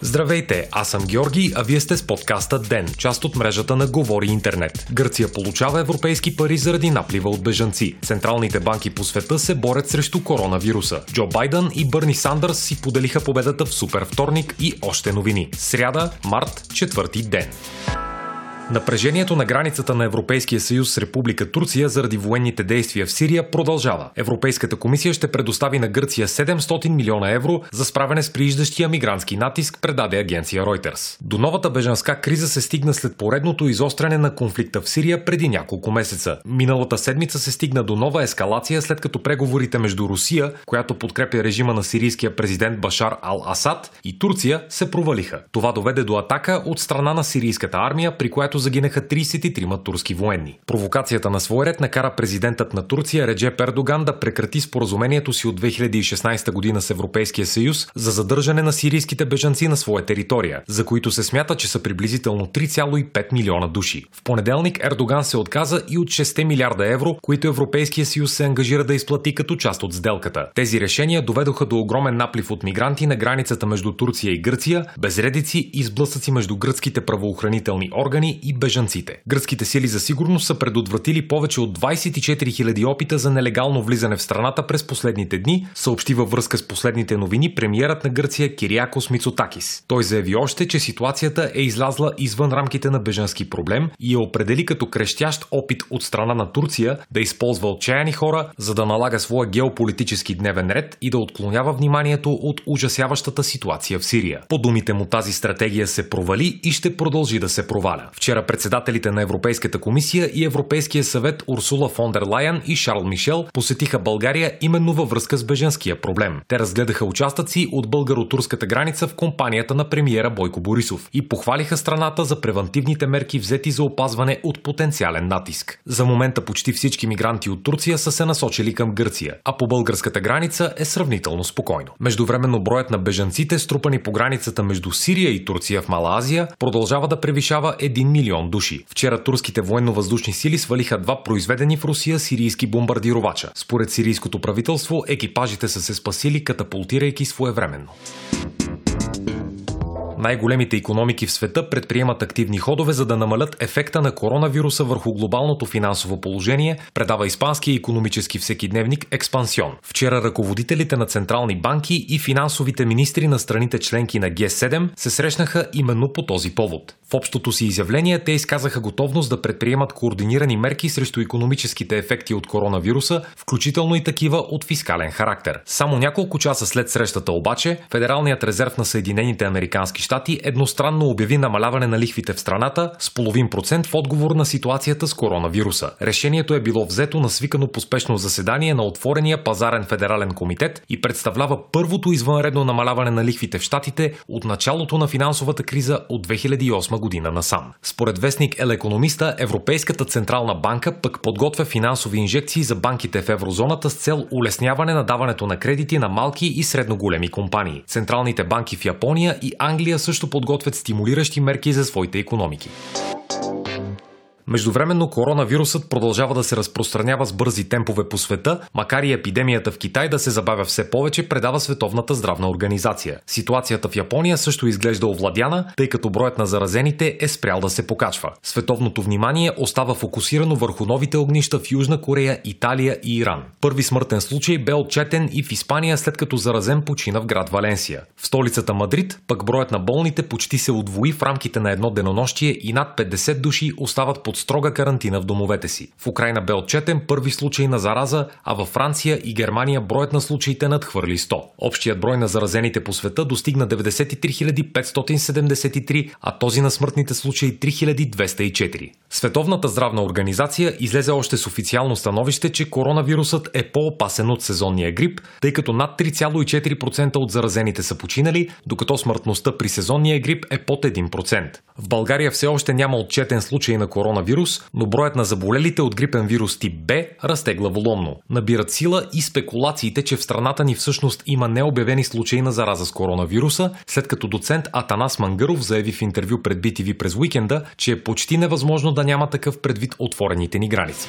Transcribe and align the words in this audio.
Здравейте, 0.00 0.68
аз 0.72 0.88
съм 0.88 1.06
Георги, 1.06 1.52
а 1.56 1.62
вие 1.62 1.80
сте 1.80 1.96
с 1.96 2.06
подкаста 2.06 2.58
ДЕН, 2.58 2.86
част 2.98 3.24
от 3.24 3.36
мрежата 3.36 3.76
на 3.76 3.86
Говори 3.86 4.26
Интернет. 4.26 4.86
Гърция 4.92 5.32
получава 5.32 5.80
европейски 5.80 6.36
пари 6.36 6.58
заради 6.58 6.90
наплива 6.90 7.30
от 7.30 7.42
бежанци. 7.42 7.96
Централните 8.02 8.60
банки 8.60 8.90
по 8.90 9.04
света 9.04 9.38
се 9.38 9.54
борят 9.54 9.88
срещу 9.88 10.24
коронавируса. 10.24 11.00
Джо 11.12 11.26
Байден 11.26 11.70
и 11.74 11.84
Бърни 11.84 12.14
Сандърс 12.14 12.58
си 12.58 12.80
поделиха 12.80 13.20
победата 13.20 13.64
в 13.64 13.74
супер 13.74 14.04
вторник 14.04 14.54
и 14.60 14.74
още 14.82 15.12
новини. 15.12 15.48
Сряда, 15.54 16.10
март, 16.24 16.62
четвърти 16.74 17.22
ден. 17.22 17.46
Напрежението 18.70 19.36
на 19.36 19.44
границата 19.44 19.94
на 19.94 20.04
Европейския 20.04 20.60
съюз 20.60 20.92
с 20.92 20.98
Република 20.98 21.50
Турция 21.50 21.88
заради 21.88 22.16
военните 22.16 22.64
действия 22.64 23.06
в 23.06 23.10
Сирия 23.10 23.50
продължава. 23.50 24.10
Европейската 24.16 24.76
комисия 24.76 25.14
ще 25.14 25.32
предостави 25.32 25.78
на 25.78 25.88
Гърция 25.88 26.28
700 26.28 26.88
милиона 26.88 27.30
евро 27.30 27.62
за 27.72 27.84
справяне 27.84 28.22
с 28.22 28.32
прииждащия 28.32 28.88
мигрантски 28.88 29.36
натиск, 29.36 29.78
предаде 29.82 30.18
агенция 30.18 30.64
Reuters. 30.64 31.16
До 31.20 31.38
новата 31.38 31.70
бежанска 31.70 32.20
криза 32.20 32.48
се 32.48 32.60
стигна 32.60 32.94
след 32.94 33.16
поредното 33.16 33.68
изостряне 33.68 34.18
на 34.18 34.34
конфликта 34.34 34.80
в 34.80 34.88
Сирия 34.88 35.24
преди 35.24 35.48
няколко 35.48 35.90
месеца. 35.90 36.38
Миналата 36.46 36.98
седмица 36.98 37.38
се 37.38 37.52
стигна 37.52 37.82
до 37.84 37.96
нова 37.96 38.22
ескалация 38.22 38.82
след 38.82 39.00
като 39.00 39.22
преговорите 39.22 39.78
между 39.78 40.08
Русия, 40.08 40.52
която 40.66 40.98
подкрепя 40.98 41.44
режима 41.44 41.74
на 41.74 41.84
сирийския 41.84 42.36
президент 42.36 42.80
Башар 42.80 43.16
Ал-Асад, 43.22 43.90
и 44.04 44.18
Турция 44.18 44.62
се 44.68 44.90
провалиха. 44.90 45.40
Това 45.52 45.72
доведе 45.72 46.04
до 46.04 46.16
атака 46.16 46.62
от 46.66 46.80
страна 46.80 47.14
на 47.14 47.24
сирийската 47.24 47.78
армия, 47.78 48.18
при 48.18 48.30
която 48.30 48.55
загинаха 48.58 49.00
33 49.00 49.84
турски 49.84 50.14
военни. 50.14 50.58
Провокацията 50.66 51.30
на 51.30 51.40
свой 51.40 51.66
ред 51.66 51.80
накара 51.80 52.14
президентът 52.16 52.74
на 52.74 52.82
Турция 52.82 53.26
Редже 53.26 53.50
Пердоган 53.50 54.04
да 54.04 54.18
прекрати 54.20 54.60
споразумението 54.60 55.32
си 55.32 55.48
от 55.48 55.60
2016 55.60 56.52
година 56.52 56.82
с 56.82 56.90
Европейския 56.90 57.46
съюз 57.46 57.88
за 57.94 58.10
задържане 58.10 58.62
на 58.62 58.72
сирийските 58.72 59.24
бежанци 59.24 59.68
на 59.68 59.76
своя 59.76 60.04
територия, 60.04 60.62
за 60.68 60.84
които 60.84 61.10
се 61.10 61.22
смята, 61.22 61.56
че 61.56 61.68
са 61.68 61.82
приблизително 61.82 62.46
3,5 62.46 63.32
милиона 63.32 63.66
души. 63.68 64.04
В 64.12 64.22
понеделник 64.22 64.84
Ердоган 64.84 65.24
се 65.24 65.36
отказа 65.36 65.82
и 65.88 65.98
от 65.98 66.08
6 66.08 66.44
милиарда 66.44 66.86
евро, 66.86 67.16
които 67.22 67.48
Европейския 67.48 68.06
съюз 68.06 68.32
се 68.32 68.44
ангажира 68.44 68.84
да 68.84 68.94
изплати 68.94 69.34
като 69.34 69.56
част 69.56 69.82
от 69.82 69.94
сделката. 69.94 70.46
Тези 70.54 70.80
решения 70.80 71.22
доведоха 71.22 71.66
до 71.66 71.78
огромен 71.78 72.16
наплив 72.16 72.50
от 72.50 72.62
мигранти 72.62 73.06
на 73.06 73.16
границата 73.16 73.66
между 73.66 73.92
Турция 73.92 74.32
и 74.32 74.40
Гърция, 74.40 74.84
безредици 74.98 75.70
и 75.72 75.82
сблъсъци 75.82 76.32
между 76.32 76.56
гръцките 76.56 77.00
правоохранителни 77.00 77.90
органи 77.98 78.40
и 78.46 78.52
бежанците. 78.52 79.16
Гръцките 79.28 79.64
сили 79.64 79.88
за 79.88 80.00
сигурност 80.00 80.46
са 80.46 80.58
предотвратили 80.58 81.28
повече 81.28 81.60
от 81.60 81.78
24 81.78 82.44
000 82.44 82.86
опита 82.86 83.18
за 83.18 83.30
нелегално 83.30 83.82
влизане 83.82 84.16
в 84.16 84.22
страната 84.22 84.66
през 84.66 84.86
последните 84.86 85.38
дни, 85.38 85.66
съобщи 85.74 86.14
във 86.14 86.30
връзка 86.30 86.58
с 86.58 86.68
последните 86.68 87.16
новини 87.16 87.54
премиерът 87.54 88.04
на 88.04 88.10
Гърция 88.10 88.56
Кириакос 88.56 89.10
Мицотакис. 89.10 89.84
Той 89.88 90.02
заяви 90.02 90.36
още, 90.36 90.68
че 90.68 90.80
ситуацията 90.80 91.50
е 91.54 91.60
излязла 91.60 92.12
извън 92.18 92.52
рамките 92.52 92.90
на 92.90 92.98
бежански 92.98 93.50
проблем 93.50 93.88
и 94.00 94.12
я 94.12 94.20
определи 94.20 94.66
като 94.66 94.86
крещящ 94.86 95.46
опит 95.50 95.82
от 95.90 96.02
страна 96.02 96.34
на 96.34 96.52
Турция 96.52 96.98
да 97.10 97.20
използва 97.20 97.70
отчаяни 97.70 98.12
хора, 98.12 98.50
за 98.58 98.74
да 98.74 98.86
налага 98.86 99.20
своя 99.20 99.50
геополитически 99.50 100.34
дневен 100.34 100.70
ред 100.70 100.98
и 101.02 101.10
да 101.10 101.18
отклонява 101.18 101.72
вниманието 101.72 102.32
от 102.32 102.60
ужасяващата 102.66 103.44
ситуация 103.44 103.98
в 103.98 104.04
Сирия. 104.04 104.40
По 104.48 104.58
думите 104.58 104.92
му 104.92 105.04
тази 105.04 105.32
стратегия 105.32 105.86
се 105.86 106.10
провали 106.10 106.60
и 106.62 106.72
ще 106.72 106.96
продължи 106.96 107.38
да 107.38 107.48
се 107.48 107.66
проваля. 107.66 108.08
Вчера 108.12 108.35
председателите 108.42 109.10
на 109.10 109.22
Европейската 109.22 109.78
комисия 109.78 110.30
и 110.34 110.44
Европейския 110.44 111.04
съвет 111.04 111.42
Урсула 111.46 111.88
фон 111.88 112.12
дер 112.12 112.22
Лайен 112.22 112.62
и 112.66 112.76
Шарл 112.76 113.04
Мишел 113.04 113.46
посетиха 113.54 113.98
България 113.98 114.52
именно 114.60 114.92
във 114.92 115.10
връзка 115.10 115.36
с 115.36 115.44
беженския 115.44 116.00
проблем. 116.00 116.40
Те 116.48 116.58
разгледаха 116.58 117.04
участъци 117.04 117.68
от 117.72 117.90
българо-турската 117.90 118.66
граница 118.66 119.08
в 119.08 119.14
компанията 119.14 119.74
на 119.74 119.88
премиера 119.88 120.30
Бойко 120.30 120.60
Борисов 120.60 121.08
и 121.12 121.28
похвалиха 121.28 121.76
страната 121.76 122.24
за 122.24 122.40
превентивните 122.40 123.06
мерки 123.06 123.38
взети 123.38 123.70
за 123.70 123.82
опазване 123.82 124.40
от 124.42 124.62
потенциален 124.62 125.28
натиск. 125.28 125.80
За 125.86 126.04
момента 126.04 126.44
почти 126.44 126.72
всички 126.72 127.06
мигранти 127.06 127.50
от 127.50 127.62
Турция 127.62 127.98
са 127.98 128.12
се 128.12 128.24
насочили 128.24 128.74
към 128.74 128.94
Гърция, 128.94 129.34
а 129.44 129.56
по 129.56 129.66
българската 129.66 130.20
граница 130.20 130.74
е 130.76 130.84
сравнително 130.84 131.44
спокойно. 131.44 131.90
Междувременно 132.00 132.62
броят 132.62 132.90
на 132.90 132.98
бежанците, 132.98 133.58
струпани 133.58 133.98
по 133.98 134.12
границата 134.12 134.62
между 134.62 134.92
Сирия 134.92 135.30
и 135.30 135.44
Турция 135.44 135.82
в 135.82 135.88
Мала 135.88 136.18
Азия, 136.18 136.48
продължава 136.58 137.08
да 137.08 137.20
превишава 137.20 137.74
1 137.80 138.04
милион 138.04 138.25
милион 138.26 138.50
души. 138.50 138.84
Вчера 138.88 139.24
турските 139.24 139.60
военно-въздушни 139.60 140.32
сили 140.32 140.58
свалиха 140.58 140.98
два 140.98 141.22
произведени 141.22 141.76
в 141.76 141.84
Русия 141.84 142.18
сирийски 142.18 142.66
бомбардировача. 142.66 143.50
Според 143.54 143.90
сирийското 143.90 144.38
правителство, 144.38 145.04
екипажите 145.08 145.68
са 145.68 145.82
се 145.82 145.94
спасили 145.94 146.44
катапултирайки 146.44 147.24
своевременно. 147.24 147.88
Най-големите 150.18 150.76
економики 150.76 151.26
в 151.26 151.32
света 151.32 151.70
предприемат 151.70 152.22
активни 152.22 152.58
ходове, 152.58 152.92
за 152.92 153.06
да 153.06 153.16
намалят 153.16 153.56
ефекта 153.60 154.02
на 154.02 154.14
коронавируса 154.14 154.84
върху 154.84 155.12
глобалното 155.12 155.66
финансово 155.66 156.20
положение, 156.20 156.78
предава 156.94 157.26
испанския 157.26 157.74
економически 157.74 158.38
всекидневник 158.38 159.06
Експансион. 159.10 159.72
Вчера 159.82 160.22
ръководителите 160.22 160.96
на 160.96 161.06
централни 161.06 161.60
банки 161.60 162.06
и 162.08 162.18
финансовите 162.18 162.84
министри 162.84 163.28
на 163.28 163.38
страните 163.38 163.78
членки 163.78 164.18
на 164.18 164.30
Г7 164.30 164.88
се 164.96 165.10
срещнаха 165.10 165.66
именно 165.72 166.12
по 166.12 166.26
този 166.26 166.54
повод. 166.54 166.94
В 167.10 167.14
общото 167.14 167.52
си 167.52 167.66
изявление 167.66 168.18
те 168.18 168.32
изказаха 168.32 168.80
готовност 168.80 169.30
да 169.30 169.42
предприемат 169.42 169.92
координирани 169.92 170.56
мерки 170.56 170.88
срещу 170.88 171.20
економическите 171.20 171.98
ефекти 171.98 172.34
от 172.34 172.46
коронавируса, 172.46 173.22
включително 173.36 173.94
и 173.94 174.04
такива 174.04 174.36
от 174.36 174.64
фискален 174.64 175.10
характер. 175.10 175.60
Само 175.64 175.98
няколко 175.98 176.38
часа 176.38 176.66
след 176.66 176.90
срещата 176.90 177.32
обаче, 177.32 177.78
Федералният 177.90 178.44
резерв 178.44 178.78
на 178.78 178.84
Съединените 178.84 179.44
Американски 179.44 180.02
щати 180.06 180.40
едностранно 180.44 181.06
обяви 181.06 181.38
намаляване 181.38 181.86
на 181.86 181.98
лихвите 181.98 182.32
в 182.32 182.40
страната 182.40 182.92
с 182.98 183.14
половин 183.14 183.50
процент 183.50 183.86
в 183.86 183.94
отговор 183.94 184.30
на 184.30 184.44
ситуацията 184.44 185.06
с 185.06 185.14
коронавируса. 185.14 185.90
Решението 186.02 186.54
е 186.54 186.60
било 186.60 186.86
взето 186.86 187.20
на 187.20 187.28
свикано 187.28 187.68
поспешно 187.68 188.16
заседание 188.16 188.74
на 188.74 188.82
отворения 188.82 189.44
пазарен 189.44 189.84
федерален 189.84 190.30
комитет 190.30 190.82
и 190.88 191.00
представлява 191.00 191.58
първото 191.72 192.12
извънредно 192.12 192.64
намаляване 192.64 193.10
на 193.10 193.24
лихвите 193.24 193.58
в 193.58 193.62
щатите 193.62 194.12
от 194.28 194.44
началото 194.44 194.98
на 194.98 195.06
финансовата 195.06 195.62
криза 195.62 196.00
от 196.08 196.26
2008 196.26 197.00
година 197.00 197.30
насам. 197.32 197.72
Според 197.82 198.18
вестник 198.18 198.58
Ел 198.58 198.68
Економиста, 198.68 199.34
Европейската 199.38 200.04
централна 200.04 200.54
банка 200.54 201.00
пък 201.02 201.22
подготвя 201.22 201.64
финансови 201.64 202.18
инжекции 202.18 202.62
за 202.62 202.74
банките 202.74 203.22
в 203.22 203.28
еврозоната 203.28 203.90
с 203.90 203.94
цел 203.94 204.26
улесняване 204.30 204.94
на 204.94 205.04
даването 205.04 205.46
на 205.46 205.56
кредити 205.56 205.98
на 205.98 206.08
малки 206.08 206.46
и 206.46 206.62
средно 206.62 206.96
големи 206.96 207.28
компании. 207.28 207.82
Централните 207.86 208.44
банки 208.44 208.76
в 208.76 208.84
Япония 208.84 209.38
и 209.42 209.52
Англия 209.58 209.95
също 209.98 210.30
подготвят 210.30 210.74
стимулиращи 210.74 211.40
мерки 211.40 211.72
за 211.72 211.84
своите 211.84 212.18
економики. 212.18 212.68
Междувременно 214.48 215.10
коронавирусът 215.10 215.90
продължава 215.90 216.34
да 216.34 216.44
се 216.44 216.56
разпространява 216.56 217.26
с 217.26 217.32
бързи 217.32 217.68
темпове 217.68 218.08
по 218.08 218.18
света, 218.18 218.60
макар 218.74 219.02
и 219.02 219.12
епидемията 219.12 219.70
в 219.70 219.78
Китай 219.78 220.08
да 220.08 220.18
се 220.18 220.30
забавя 220.30 220.64
все 220.64 220.90
повече, 220.90 221.28
предава 221.28 221.60
Световната 221.60 222.14
здравна 222.14 222.50
организация. 222.50 223.20
Ситуацията 223.26 223.88
в 223.88 223.96
Япония 223.96 224.38
също 224.38 224.66
изглежда 224.66 225.06
овладяна, 225.06 225.72
тъй 225.76 225.88
като 225.88 226.10
броят 226.10 226.38
на 226.38 226.46
заразените 226.46 227.16
е 227.20 227.28
спрял 227.28 227.60
да 227.60 227.70
се 227.70 227.86
покачва. 227.86 228.32
Световното 228.42 229.02
внимание 229.02 229.50
остава 229.58 229.94
фокусирано 229.94 230.56
върху 230.56 230.86
новите 230.86 231.16
огнища 231.16 231.58
в 231.58 231.70
Южна 231.72 232.00
Корея, 232.00 232.40
Италия 232.44 232.98
и 233.04 233.16
Иран. 233.16 233.42
Първи 233.60 233.82
смъртен 233.82 234.20
случай 234.20 234.58
бе 234.58 234.74
отчетен 234.74 235.28
и 235.32 235.42
в 235.42 235.52
Испания 235.52 235.98
след 235.98 236.16
като 236.16 236.36
заразен 236.36 236.82
почина 236.82 237.20
в 237.20 237.26
град 237.26 237.48
Валенсия. 237.48 238.02
В 238.16 238.26
столицата 238.26 238.74
Мадрид 238.74 239.18
пък 239.26 239.44
броят 239.44 239.70
на 239.70 239.78
болните 239.78 240.22
почти 240.22 240.58
се 240.58 240.72
удвои 240.72 241.12
в 241.12 241.22
рамките 241.22 241.60
на 241.60 241.70
едно 241.70 241.90
денонощие 241.90 242.56
и 242.60 242.72
над 242.72 242.98
50 242.98 243.40
души 243.40 243.72
остават 243.78 244.22
под 244.22 244.35
строга 244.36 244.74
карантина 244.74 245.20
в 245.20 245.24
домовете 245.24 245.68
си. 245.68 245.92
В 245.98 246.06
Украина 246.06 246.40
бе 246.40 246.52
отчетен 246.52 247.00
първи 247.08 247.30
случай 247.30 247.68
на 247.68 247.78
зараза, 247.78 248.28
а 248.44 248.54
във 248.54 248.68
Франция 248.68 249.20
и 249.24 249.34
Германия 249.34 249.80
броят 249.80 250.12
на 250.12 250.20
случаите 250.20 250.68
надхвърли 250.68 251.18
100. 251.18 251.42
Общият 251.58 252.00
брой 252.00 252.16
на 252.16 252.28
заразените 252.28 252.84
по 252.84 252.92
света 252.92 253.24
достигна 253.24 253.68
93 253.68 254.76
573, 254.76 256.14
а 256.20 256.38
този 256.38 256.60
на 256.60 256.70
смъртните 256.70 257.14
случаи 257.14 257.58
3204. 257.58 258.92
Световната 259.10 259.68
здравна 259.68 260.02
организация 260.02 260.76
излезе 260.80 261.10
още 261.10 261.36
с 261.36 261.46
официално 261.46 261.96
становище, 261.96 262.52
че 262.52 262.70
коронавирусът 262.70 263.50
е 263.54 263.62
по-опасен 263.62 264.30
от 264.30 264.42
сезонния 264.42 264.92
грип, 264.92 265.20
тъй 265.40 265.52
като 265.52 265.72
над 265.72 266.00
3,4% 266.00 267.16
от 267.16 267.30
заразените 267.30 267.82
са 267.82 267.98
починали, 267.98 268.50
докато 268.66 268.98
смъртността 268.98 269.58
при 269.58 269.68
сезонния 269.68 270.20
грип 270.20 270.44
е 270.50 270.58
под 270.58 270.84
1%. 270.84 271.58
В 271.78 271.88
България 271.88 272.30
все 272.30 272.46
още 272.46 272.74
няма 272.74 272.96
отчетен 272.96 273.42
случай 273.42 273.76
на 273.76 273.86
коронавирус, 273.86 274.25
но 274.74 274.86
броят 274.86 275.16
на 275.16 275.24
заболелите 275.24 275.82
от 275.82 275.96
грипен 275.96 276.26
вирус 276.26 276.58
тип 276.58 276.86
Б 276.86 276.94
расте 277.24 277.54
главоломно. 277.54 278.16
Набират 278.30 278.70
сила 278.70 279.06
и 279.12 279.22
спекулациите, 279.22 280.04
че 280.04 280.16
в 280.16 280.22
страната 280.22 280.64
ни 280.64 280.74
всъщност 280.74 281.22
има 281.26 281.48
необявени 281.48 282.04
случаи 282.04 282.42
на 282.42 282.52
зараза 282.52 282.86
с 282.86 282.92
коронавируса, 282.92 283.70
след 283.86 284.08
като 284.08 284.28
доцент 284.28 284.68
Атанас 284.72 285.18
Мангаров 285.18 285.66
заяви 285.66 285.92
в 285.92 286.02
интервю 286.02 286.42
пред 286.42 286.58
BTV 286.58 286.98
през 286.98 287.16
уикенда, 287.16 287.62
че 287.76 287.92
е 287.92 288.02
почти 288.02 288.38
невъзможно 288.38 288.92
да 288.92 289.04
няма 289.04 289.30
такъв 289.30 289.60
предвид 289.60 289.94
отворените 289.98 290.58
ни 290.58 290.68
граници. 290.68 291.08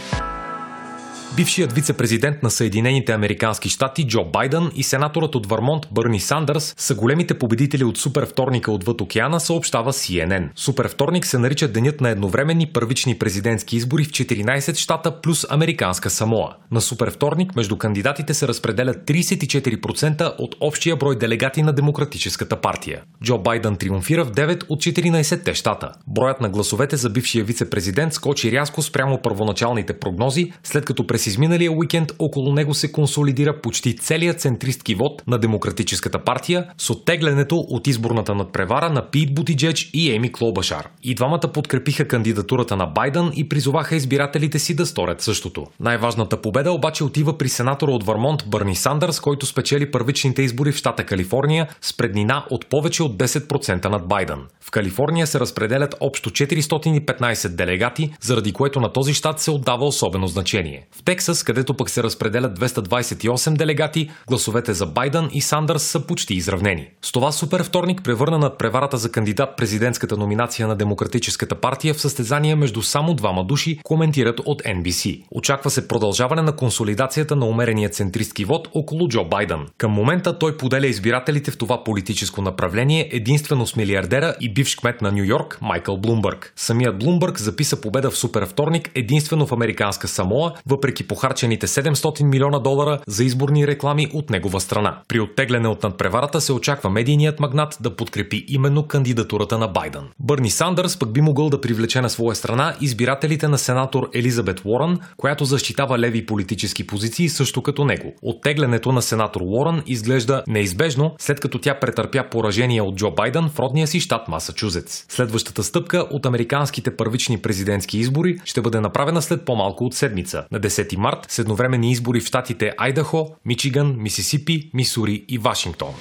Бившият 1.35 1.73
вице-президент 1.73 2.43
на 2.43 2.51
Съединените 2.51 3.11
Американски 3.11 3.69
щати 3.69 4.07
Джо 4.07 4.25
Байден 4.25 4.71
и 4.75 4.83
сенаторът 4.83 5.35
от 5.35 5.47
Върмонт 5.47 5.87
Бърни 5.91 6.19
Сандърс 6.19 6.73
са 6.77 6.95
големите 6.95 7.39
победители 7.39 7.83
от 7.83 7.97
Супер 7.97 8.25
вторника 8.25 8.71
отвъд 8.71 9.01
океана, 9.01 9.39
съобщава 9.39 9.93
CNN. 9.93 10.49
Супер 10.55 10.87
вторник 10.87 11.25
се 11.25 11.39
нарича 11.39 11.67
денят 11.67 12.01
на 12.01 12.09
едновременни 12.09 12.67
първични 12.73 13.17
президентски 13.19 13.75
избори 13.75 14.03
в 14.03 14.09
14 14.09 14.75
щата 14.75 15.21
плюс 15.21 15.45
Американска 15.49 16.09
Самоа. 16.09 16.49
На 16.71 16.81
Супер 16.81 17.11
вторник 17.11 17.55
между 17.55 17.77
кандидатите 17.77 18.33
се 18.33 18.47
разпределят 18.47 18.97
34% 18.97 20.35
от 20.37 20.55
общия 20.59 20.95
брой 20.95 21.17
делегати 21.17 21.61
на 21.61 21.73
Демократическата 21.73 22.61
партия. 22.61 23.01
Джо 23.23 23.37
Байден 23.37 23.75
триумфира 23.75 24.25
в 24.25 24.31
9 24.31 24.63
от 24.69 24.79
14-те 24.79 25.53
щата. 25.53 25.91
Броят 26.07 26.41
на 26.41 26.49
гласовете 26.49 26.97
за 26.97 27.09
бившия 27.09 27.45
вице-президент 27.45 28.13
скочи 28.13 28.51
рязко 28.51 28.81
спрямо 28.81 29.21
първоначалните 29.21 29.99
прогнози, 29.99 30.51
след 30.63 30.85
като 30.85 31.07
през 31.07 31.26
изминалия 31.27 31.71
уикенд 31.71 32.11
около 32.19 32.53
него 32.53 32.73
се 32.73 32.91
консолидира 32.91 33.61
почти 33.61 33.95
целият 33.95 34.41
центристки 34.41 34.95
вод 34.95 35.23
на 35.27 35.37
Демократическата 35.37 36.19
партия 36.19 36.65
с 36.77 36.89
оттеглянето 36.89 37.57
от 37.57 37.87
изборната 37.87 38.35
надпревара 38.35 38.89
на 38.89 39.09
Пит 39.09 39.35
Бутиджеч 39.35 39.89
и 39.93 40.11
Еми 40.11 40.31
Клобашар. 40.31 40.89
И 41.03 41.15
двамата 41.15 41.51
подкрепиха 41.53 42.07
кандидатурата 42.07 42.75
на 42.75 42.85
Байден 42.85 43.31
и 43.35 43.49
призоваха 43.49 43.95
избирателите 43.95 44.59
си 44.59 44.75
да 44.75 44.85
сторят 44.85 45.21
същото. 45.21 45.65
Най-важната 45.79 46.41
победа 46.41 46.71
обаче 46.71 47.03
отива 47.03 47.37
при 47.37 47.49
сенатора 47.49 47.91
от 47.91 48.03
Върмонт 48.03 48.43
Бърни 48.47 48.75
Сандърс, 48.75 49.19
който 49.19 49.45
спечели 49.45 49.91
първичните 49.91 50.41
избори 50.41 50.71
в 50.71 50.77
щата 50.77 51.03
Калифорния 51.03 51.67
с 51.81 51.97
преднина 51.97 52.45
от 52.49 52.69
повече 52.69 53.03
от 53.03 53.17
10% 53.17 53.89
над 53.89 54.07
Байден. 54.07 54.39
В 54.61 54.71
Калифорния 54.71 55.27
се 55.27 55.39
разпределят 55.39 55.95
общо 55.99 56.29
415 56.29 57.47
делегати, 57.47 58.13
заради 58.21 58.53
което 58.53 58.79
на 58.79 58.93
този 58.93 59.13
щат 59.13 59.39
се 59.39 59.51
отдава 59.51 59.85
особено 59.85 60.27
значение. 60.27 60.87
В 60.91 61.03
Тексас, 61.07 61.43
където 61.43 61.73
пък 61.73 61.89
се 61.89 62.03
разпределят 62.03 62.59
228 62.59 63.57
делегати, 63.57 64.09
гласовете 64.27 64.73
за 64.73 64.85
Байден 64.85 65.29
и 65.31 65.41
Сандърс 65.41 65.83
са 65.83 65.99
почти 65.99 66.33
изравнени. 66.33 66.89
С 67.01 67.11
това 67.11 67.31
супер 67.31 67.63
вторник 67.63 68.03
превърна 68.03 68.37
над 68.37 68.57
преварата 68.57 68.97
за 68.97 69.11
кандидат 69.11 69.57
президентската 69.57 70.17
номинация 70.17 70.67
на 70.67 70.75
Демократическата 70.75 71.55
партия 71.55 71.93
в 71.93 72.01
състезание 72.01 72.55
между 72.55 72.81
само 72.81 73.13
двама 73.13 73.45
души, 73.45 73.79
коментират 73.83 74.39
от 74.45 74.63
NBC. 74.63 75.23
Очаква 75.31 75.69
се 75.69 75.87
продължаване 75.87 76.41
на 76.41 76.55
консолидацията 76.55 77.35
на 77.35 77.45
умерения 77.45 77.89
центристки 77.89 78.45
вод 78.45 78.67
около 78.73 79.07
Джо 79.07 79.23
Байден. 79.25 79.59
Към 79.77 79.91
момента 79.91 80.39
той 80.39 80.57
поделя 80.57 80.87
избирателите 80.87 81.51
в 81.51 81.57
това 81.57 81.83
политическо 81.83 82.41
направление 82.41 83.09
единствено 83.11 83.67
с 83.67 83.75
милиардера 83.75 84.35
и 84.41 84.53
бивш 84.53 84.75
кмет 84.75 85.01
на 85.01 85.11
Нью 85.11 85.23
Йорк 85.23 85.57
Майкъл 85.61 85.97
Блумбърг. 85.97 86.53
Самият 86.55 86.99
Блумбърг 86.99 87.39
записа 87.39 87.81
победа 87.81 88.11
в 88.11 88.17
супер 88.17 88.45
вторник 88.45 88.91
единствено 88.95 89.45
в 89.47 89.51
американска 89.51 90.07
Самоа, 90.07 90.53
въпреки 90.65 90.96
похарчените 91.03 91.67
700 91.67 92.23
милиона 92.23 92.59
долара 92.59 92.99
за 93.07 93.23
изборни 93.23 93.67
реклами 93.67 94.07
от 94.13 94.29
негова 94.29 94.59
страна. 94.59 95.01
При 95.07 95.19
оттегляне 95.19 95.67
от 95.67 95.83
надпреварата 95.83 96.41
се 96.41 96.53
очаква 96.53 96.89
медийният 96.89 97.39
магнат 97.39 97.77
да 97.81 97.95
подкрепи 97.95 98.45
именно 98.47 98.87
кандидатурата 98.87 99.57
на 99.57 99.67
Байден. 99.67 100.03
Бърни 100.19 100.49
Сандърс 100.49 100.99
пък 100.99 101.13
би 101.13 101.21
могъл 101.21 101.49
да 101.49 101.61
привлече 101.61 102.01
на 102.01 102.09
своя 102.09 102.35
страна 102.35 102.75
избирателите 102.81 103.47
на 103.47 103.57
сенатор 103.57 104.09
Елизабет 104.13 104.61
Уорън, 104.65 104.99
която 105.17 105.45
защитава 105.45 105.99
леви 105.99 106.25
политически 106.25 106.87
позиции 106.87 107.29
също 107.29 107.61
като 107.61 107.85
него. 107.85 108.13
Оттеглянето 108.21 108.91
на 108.91 109.01
сенатор 109.01 109.41
Уорън 109.41 109.83
изглежда 109.85 110.43
неизбежно, 110.47 111.15
след 111.19 111.39
като 111.39 111.59
тя 111.59 111.79
претърпя 111.79 112.23
поражение 112.31 112.81
от 112.81 112.95
Джо 112.95 113.11
Байден 113.11 113.49
в 113.49 113.59
родния 113.59 113.87
си 113.87 113.99
щат 113.99 114.27
Масачузетс. 114.27 115.05
Следващата 115.09 115.63
стъпка 115.63 115.97
от 116.11 116.25
американските 116.25 116.95
първични 116.95 117.37
президентски 117.37 117.97
избори 117.97 118.37
ще 118.45 118.61
бъде 118.61 118.79
направена 118.79 119.21
след 119.21 119.45
по-малко 119.45 119.85
от 119.85 119.93
седмица. 119.93 120.43
На 120.51 120.59
10 120.87 120.97
март 120.97 121.25
с 121.31 121.39
едновременни 121.39 121.91
избори 121.91 122.21
в 122.21 122.25
щатите 122.25 122.71
Айдахо, 122.77 123.35
Мичиган, 123.45 123.95
Мисисипи, 123.97 124.71
Мисури 124.73 125.25
и 125.27 125.37
Вашингтон. 125.37 125.93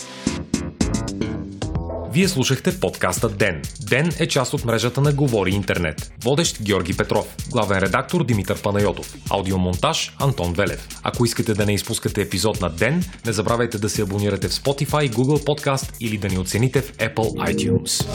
Вие 2.13 2.29
слушахте 2.29 2.81
подкаста 2.81 3.29
Ден. 3.29 3.63
Ден 3.89 4.13
е 4.19 4.27
част 4.27 4.55
от 4.55 4.65
мрежата 4.65 5.01
на 5.01 5.13
Говори 5.13 5.51
Интернет. 5.51 6.13
Водещ 6.25 6.63
Георги 6.63 6.97
Петров. 6.97 7.37
Главен 7.51 7.79
редактор 7.79 8.25
Димитър 8.25 8.63
Панайотов. 8.63 9.15
Аудиомонтаж 9.31 10.17
Антон 10.21 10.53
Велев. 10.53 10.89
Ако 11.03 11.25
искате 11.25 11.55
да 11.55 11.67
не 11.67 11.75
изпускате 11.75 12.23
епизод 12.23 12.61
на 12.61 12.71
Ден, 12.71 13.05
не 13.27 13.33
забравяйте 13.33 13.79
да 13.79 13.89
се 13.89 14.03
абонирате 14.03 14.49
в 14.49 14.53
Spotify, 14.53 15.11
Google 15.11 15.45
Podcast 15.45 15.93
или 16.01 16.19
да 16.19 16.29
ни 16.29 16.39
оцените 16.39 16.81
в 16.81 16.93
Apple 16.93 17.55
iTunes. 17.55 18.07